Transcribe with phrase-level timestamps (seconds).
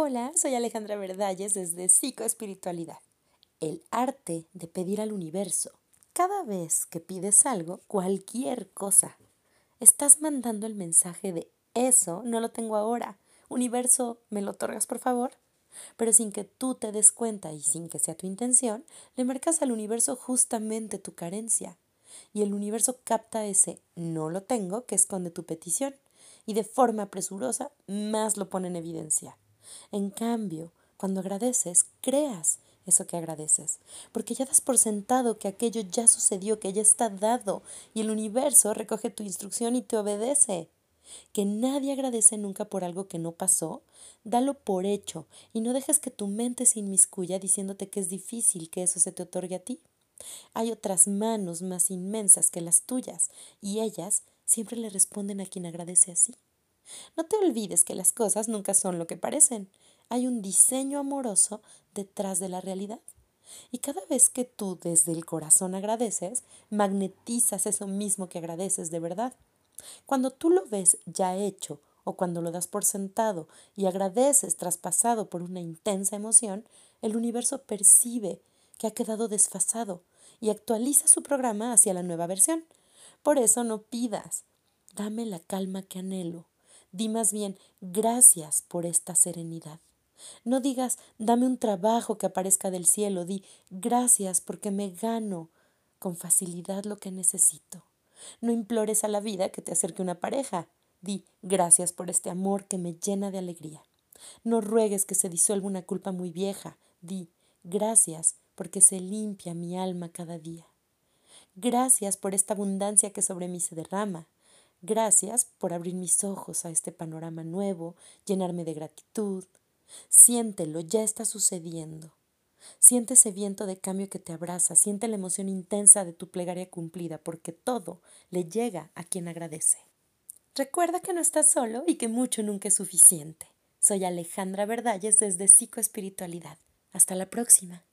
[0.00, 3.00] Hola, soy Alejandra Verdalles desde Psicoespiritualidad,
[3.58, 5.72] el arte de pedir al universo.
[6.12, 9.18] Cada vez que pides algo, cualquier cosa,
[9.80, 13.18] estás mandando el mensaje de eso no lo tengo ahora.
[13.48, 15.32] Universo, ¿me lo otorgas por favor?
[15.96, 18.84] Pero sin que tú te des cuenta y sin que sea tu intención,
[19.16, 21.76] le marcas al universo justamente tu carencia.
[22.32, 25.96] Y el universo capta ese no lo tengo que esconde tu petición
[26.46, 29.36] y de forma presurosa más lo pone en evidencia.
[29.92, 33.78] En cambio, cuando agradeces, creas eso que agradeces,
[34.12, 37.62] porque ya das por sentado que aquello ya sucedió, que ya está dado,
[37.94, 40.68] y el universo recoge tu instrucción y te obedece.
[41.32, 43.82] Que nadie agradece nunca por algo que no pasó,
[44.24, 48.68] dalo por hecho y no dejes que tu mente se inmiscuya diciéndote que es difícil
[48.68, 49.80] que eso se te otorgue a ti.
[50.52, 53.30] Hay otras manos más inmensas que las tuyas,
[53.62, 56.34] y ellas siempre le responden a quien agradece así.
[57.16, 59.68] No te olvides que las cosas nunca son lo que parecen.
[60.08, 61.60] Hay un diseño amoroso
[61.94, 63.00] detrás de la realidad.
[63.70, 69.00] Y cada vez que tú desde el corazón agradeces, magnetizas eso mismo que agradeces de
[69.00, 69.34] verdad.
[70.06, 75.28] Cuando tú lo ves ya hecho o cuando lo das por sentado y agradeces traspasado
[75.28, 76.64] por una intensa emoción,
[77.02, 78.40] el universo percibe
[78.78, 80.02] que ha quedado desfasado
[80.40, 82.64] y actualiza su programa hacia la nueva versión.
[83.22, 84.44] Por eso no pidas,
[84.94, 86.46] dame la calma que anhelo,
[86.92, 89.80] Di más bien, gracias por esta serenidad.
[90.44, 95.50] No digas, dame un trabajo que aparezca del cielo, di, gracias porque me gano
[95.98, 97.84] con facilidad lo que necesito.
[98.40, 100.68] No implores a la vida que te acerque una pareja,
[101.00, 103.82] di, gracias por este amor que me llena de alegría.
[104.42, 107.28] No ruegues que se disuelva una culpa muy vieja, di,
[107.62, 110.66] gracias porque se limpia mi alma cada día.
[111.54, 114.26] Gracias por esta abundancia que sobre mí se derrama.
[114.80, 119.44] Gracias por abrir mis ojos a este panorama nuevo, llenarme de gratitud.
[120.08, 122.12] Siéntelo, ya está sucediendo.
[122.78, 126.70] Siente ese viento de cambio que te abraza, siente la emoción intensa de tu plegaria
[126.70, 129.78] cumplida, porque todo le llega a quien agradece.
[130.54, 133.46] Recuerda que no estás solo y que mucho nunca es suficiente.
[133.80, 136.58] Soy Alejandra Verdalles desde Psicoespiritualidad.
[136.92, 137.84] Hasta la próxima.